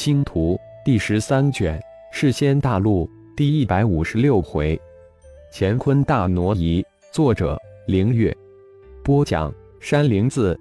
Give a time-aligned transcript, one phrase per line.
[0.00, 1.78] 星图》第十三卷
[2.10, 3.04] 《世仙大陆》
[3.36, 4.80] 第一百五十六回，
[5.52, 6.82] 乾坤大挪移。
[7.12, 8.34] 作者：凌月。
[9.04, 10.58] 播讲：山灵子。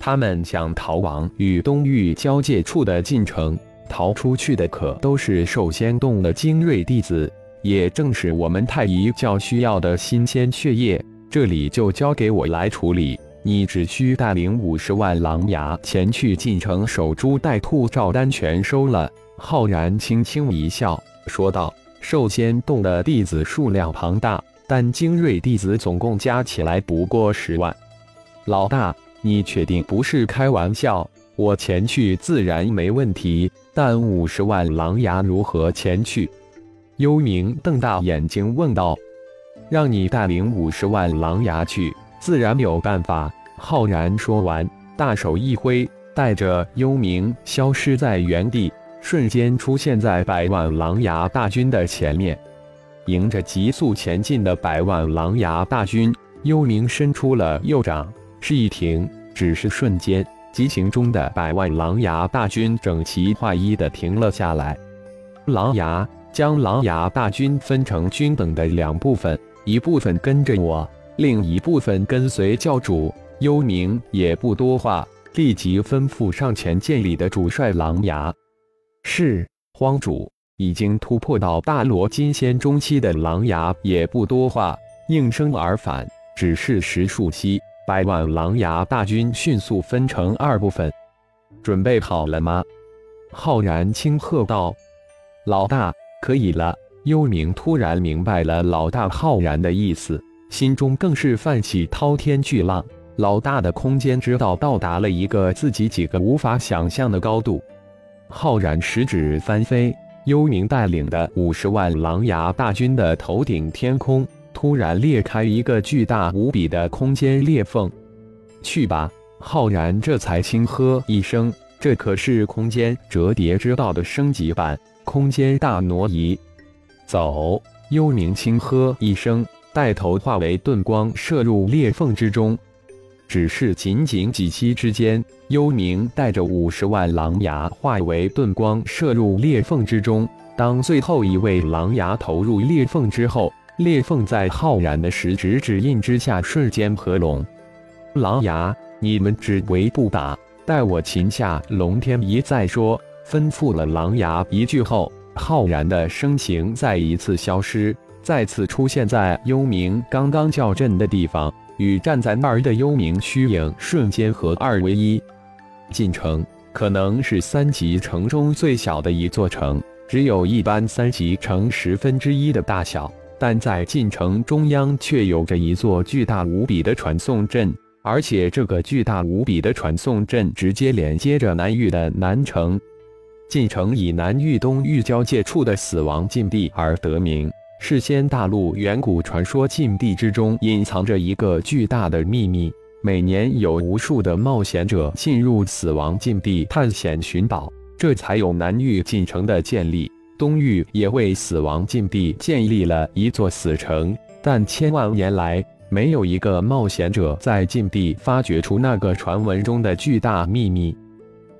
[0.00, 3.56] 他们想逃亡与东域交界处的进城，
[3.88, 7.32] 逃出去的可都是兽仙洞的精锐弟子，
[7.62, 11.00] 也正是我们太乙教需要的新鲜血液。
[11.30, 13.16] 这里就交给我来处理。
[13.46, 19.10] 你只需带领五十万狼牙前去进城守株待兔，照单全收了。
[19.36, 27.76] 浩然轻轻一笑，说道：“兽仙洞的弟子数量庞大，但精锐弟子总共加起来不过十万。
[28.46, 31.06] 老大，你确定不是开玩笑？
[31.36, 36.30] 我前去自然没问题，但五十万狼牙如何前去？”
[36.96, 38.96] 幽冥瞪大眼睛问道
[39.68, 41.94] ：“让你带领五十万狼牙去？”
[42.24, 43.30] 自然有办法。
[43.58, 52.38] 浩然说完，大手一挥，带着幽冥消失在原地，瞬间出现在百万狼牙大军的前面。
[53.08, 59.06] 迎着急速前进的百万狼牙大军，幽冥伸出了右掌，示意停。
[59.34, 64.74] 只是瞬间，急行中的百万狼牙大军整齐划一的停了下来。
[65.44, 70.88] 狼牙将狼牙大军分成均等的两部分，一部分跟着我。
[71.16, 78.34] 另一部分跟随教主幽冥，也不多话，立即吩咐上前见礼的主帅狼牙。
[79.04, 84.76] 是荒主已经突破到大罗金仙中期的狼牙，也不多话，
[85.08, 86.04] 应声而返。
[86.36, 90.92] 只是十数息，百万狼牙大军迅速分成二部分。
[91.62, 92.60] 准备好了吗？
[93.30, 94.74] 浩然轻喝道
[95.46, 100.20] ：“老大，可以了。”幽冥突然明白了老大浩然的意思。
[100.50, 102.84] 心中更是泛起滔天巨浪，
[103.16, 107.62] 老大的空间之道到达了一个自己几个无法想象的高度。
[108.28, 109.94] 浩然十指翻飞，
[110.26, 117.90] 幽冥带领的五十万狼牙大军的头顶天空突然裂开一个巨大无比的空间裂缝。
[118.62, 119.10] 去吧！
[119.38, 126.38] 浩然这才轻喝一声：“这可是空间折叠之道的升级版，空间大挪移。”
[127.06, 127.60] 走！
[127.90, 129.44] 幽冥轻喝一声。
[129.74, 132.56] 带头化为盾光，射入裂缝之中。
[133.26, 140.28] 只是仅仅几息之间，幽冥带着五十万狼牙化为盾光，射入裂缝之中。
[140.56, 147.44] 当最后一位狼牙投入裂缝之后，裂缝在浩然的食指指印之下瞬间合拢。
[148.14, 153.00] 狼牙，你们只为不打，待我擒下龙天一再说。
[153.26, 157.96] 吩咐了狼牙一句后，浩然的身形再一次消失。
[158.24, 165.22] 再次出现在幽冥刚刚叫阵的地方，与站在那儿的幽冥虚影瞬间合二为一。
[165.90, 182.80] 进城可能是三级城中最小的一座城，只有一般三级城十分之一的大小，但在进城中央却有着一座巨大无比的传送阵，而且这个巨大无比的传送阵直接连接着南域的南城。
[183.50, 187.50] 晋城以南域东域交界处的死亡禁地而得名。
[187.80, 200.10] 世仙大陆远古传说禁地之中隐藏着一个巨大的秘密，每年有无数的冒险者进入死亡禁地探险寻宝，这才有南域进城的建立。
[200.38, 210.96] 东域也为死亡禁地建立了一座死城，但千万年来没有一个冒险者在禁地发掘出那个传闻中的巨大秘密。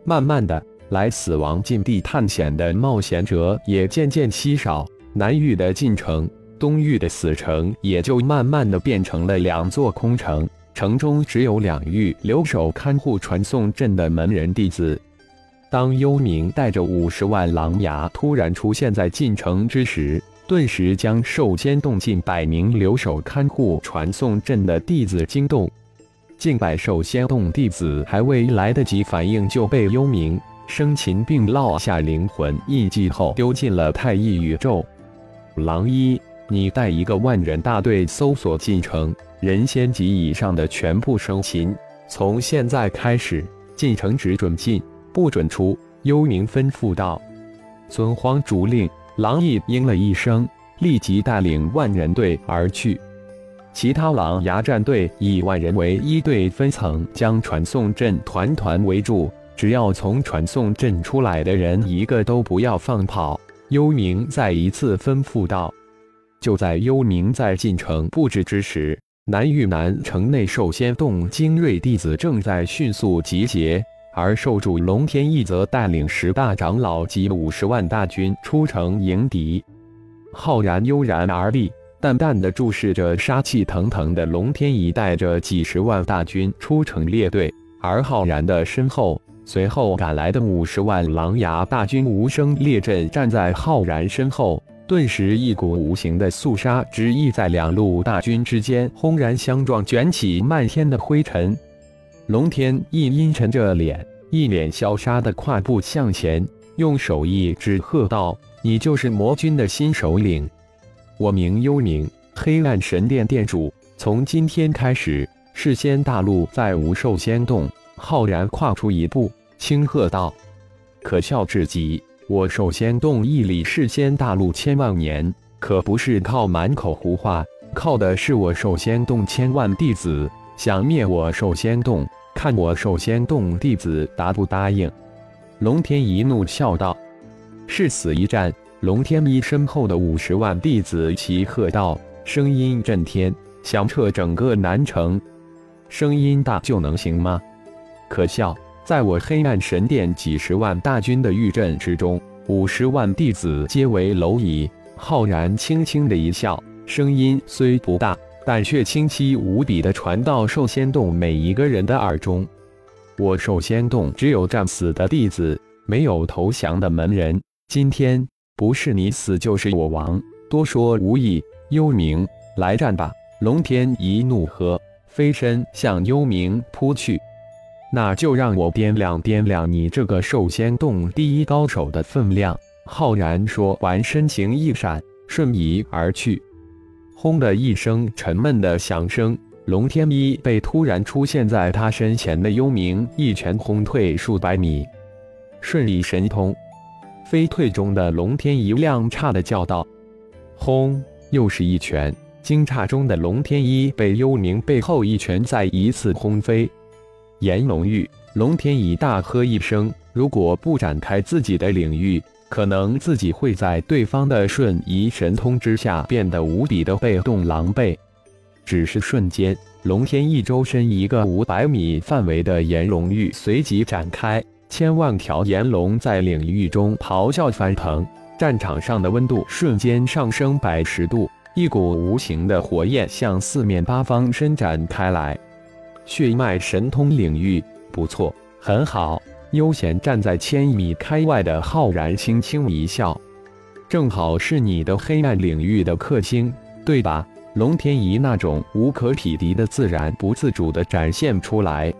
[0.05, 4.87] 慢慢的，来死亡禁地探险的冒险者也渐渐稀少。
[5.17, 10.49] 南域的进城，东域的死城，也就慢慢的变成了两座空城。
[10.75, 15.01] 城中只有两域留守看护传送阵的门人弟子。
[15.71, 25.71] 当幽冥带着五十万狼牙突然出现在进城之时，顿时将受仙洞近百名留守看护传送阵的弟子惊动。
[26.37, 30.37] 近百受仙洞弟子还未来得及反应，就被幽冥
[30.67, 34.85] 生擒并烙下灵魂印记后，丢进了太一宇宙。
[35.57, 41.75] 狼一，你带一个万人大队搜索进城，人仙级以上的全部生擒。
[42.09, 43.45] 从现在开始，
[43.77, 45.79] 进城只准进，不准出。
[46.03, 47.21] 幽冥吩咐道
[47.89, 50.47] ：“遵荒主令。”狼一应了一声，
[50.81, 53.01] 立即带领万人队而去。
[53.73, 59.31] 其他狼牙战队以万人为一队，分层将传送阵团团围住。
[59.57, 63.41] 只要从传送阵出来的人，一个都不要放跑。
[63.75, 65.75] 幽冥再一次吩咐道
[66.41, 73.85] ：“就在幽冥在进城布置之时，南域南城内寿仙洞精锐弟子正在迅速集结，
[74.15, 79.61] 而受主龙天翼则带领十大长老及五十万大军出城迎敌。
[80.33, 81.69] 浩然悠然而立，
[82.01, 87.53] 淡淡的注视着杀气腾腾的龙天翼，带着几十万大军出城列队。
[87.81, 94.63] 而浩然的身后，随后赶来的五十万狼牙大军无声列阵，站在浩然身后。
[94.87, 101.57] 顿时，一股无形的肃杀之意在两路大军之间轰然相撞，卷起漫天的灰尘。
[102.27, 106.47] 龙天翼阴沉着脸，一脸消杀的跨步向前，
[106.77, 110.49] 用手一指，喝道：“你就是魔君的新首领。
[111.17, 113.73] 我名幽冥，黑暗神殿殿主。
[113.97, 120.33] 从今天开始，世仙大陆再无兽仙洞。”浩然跨出一步，轻喝道
[121.03, 127.45] ：“可笑至极！”我寿仙洞屹立世仙大陆千万年，可不是靠满口胡话，
[127.75, 130.31] 靠的是我寿仙洞千万弟子。
[130.57, 134.91] 想灭我寿仙洞，看我寿仙洞弟子答不答应？
[135.59, 136.97] 龙天一怒笑道
[137.67, 145.21] ：“誓死一战！”龙天一身后的五十万弟子齐喝道，声音震天，响彻整个南城。
[145.89, 147.41] 声音大就能行吗？
[148.09, 148.55] 可笑！
[148.85, 154.71] 在我黑暗神殿几十万大军的御阵之中，五十万弟子皆为蝼蚁。
[154.97, 162.47] 浩然轻轻的一笑，声音虽不大，但却清晰无比的传到寿仙洞每一个人的耳中。
[163.19, 167.41] 我寿仙洞只有战死的弟子，没有投降的门人。
[167.69, 171.43] 今天不是你死，就是我亡，多说无益。
[171.71, 172.27] 幽冥，
[172.59, 173.11] 来战吧！
[173.41, 177.19] 龙天一怒喝，飞身向幽冥扑去。
[177.95, 182.59] 那就让我掂量掂量你这个寿仙洞第一高手的分量。
[182.87, 186.43] 浩然说完，身形一闪，瞬移而去。
[187.15, 194.85] 轰的一声沉闷的响声，龙天一被突然出现在他身前的幽冥一拳轰退数百米。
[195.61, 196.53] 瞬移神通，
[197.31, 199.87] 飞退中的龙天一踉跄的叫道
[200.59, 201.01] ：“轰！”
[201.31, 202.13] 又是一拳。
[202.43, 206.69] 惊诧中的龙天一被幽冥背后一拳再一次轰飞。
[207.41, 217.97] 炎龙域，龙天已大喝一声：“如果不展开自己的领域，可能自己会在对方的瞬移神通之下变得无比的被动狼狈。”
[218.65, 228.07] 只是瞬间，龙天一周身一个五百米范围的炎龙域随即展开，千万条炎龙在领域中咆哮翻腾，
[228.39, 235.39] 战场上的温度瞬间上升百十度，一股无形的火焰向四面八方伸展开来。
[236.07, 239.21] 血脉神通领域不错，很好。
[239.53, 243.19] 悠闲站在千米开外的浩然轻轻一笑，
[243.89, 246.53] 正好是你的黑暗领域的克星，
[246.85, 247.25] 对吧？
[247.55, 251.95] 龙天仪那种无可匹敌的自然不自主地展现出来，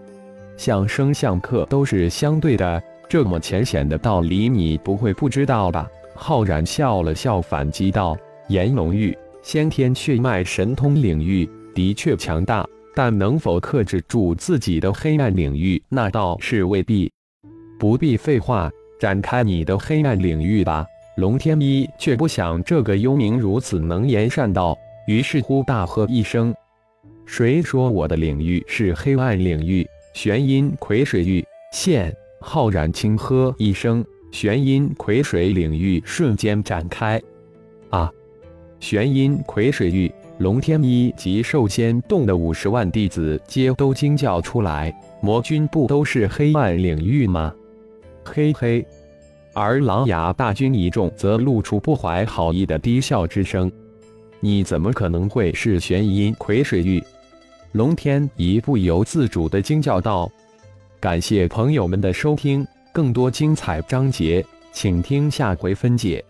[0.57, 5.89] 相生相克都是相对的，这么浅显的道理你不会不知道吧？
[6.17, 8.17] 浩然笑了笑，反击道
[8.51, 17.11] ：“炎龙域先天血脉神通领域的确强大。”但能否克制住自己的黑暗领域，那倒是未必。
[17.79, 18.71] 不必废话，
[19.01, 20.87] 展开你的黑暗领域吧。
[21.17, 24.77] 龙天一却不想这个幽冥如此能言善道，
[25.07, 26.55] 于是乎大喝一声
[27.27, 37.21] ：“谁说我的领域是黑暗领域？”玄阴癸水域现，浩然轻喝一声，玄阴癸水领域瞬间展开。
[37.91, 38.11] 啊！
[38.81, 40.13] 玄阴癸水域。
[40.39, 47.55] 龙天一及寿仙洞的五十万弟子皆都惊叫出来：“魔君不都是黑暗领域吗？”
[48.25, 48.85] 嘿嘿，
[49.53, 53.71] 而狼牙大军一众则露出不怀好意的低笑之声
[54.41, 57.01] ：“你怎么可能会是玄阴葵水域？”
[57.71, 60.29] 龙天一不由自主的惊叫道
[60.99, 66.25] ：“感谢朋友们的收听，更多精彩章节，请听下回分解。”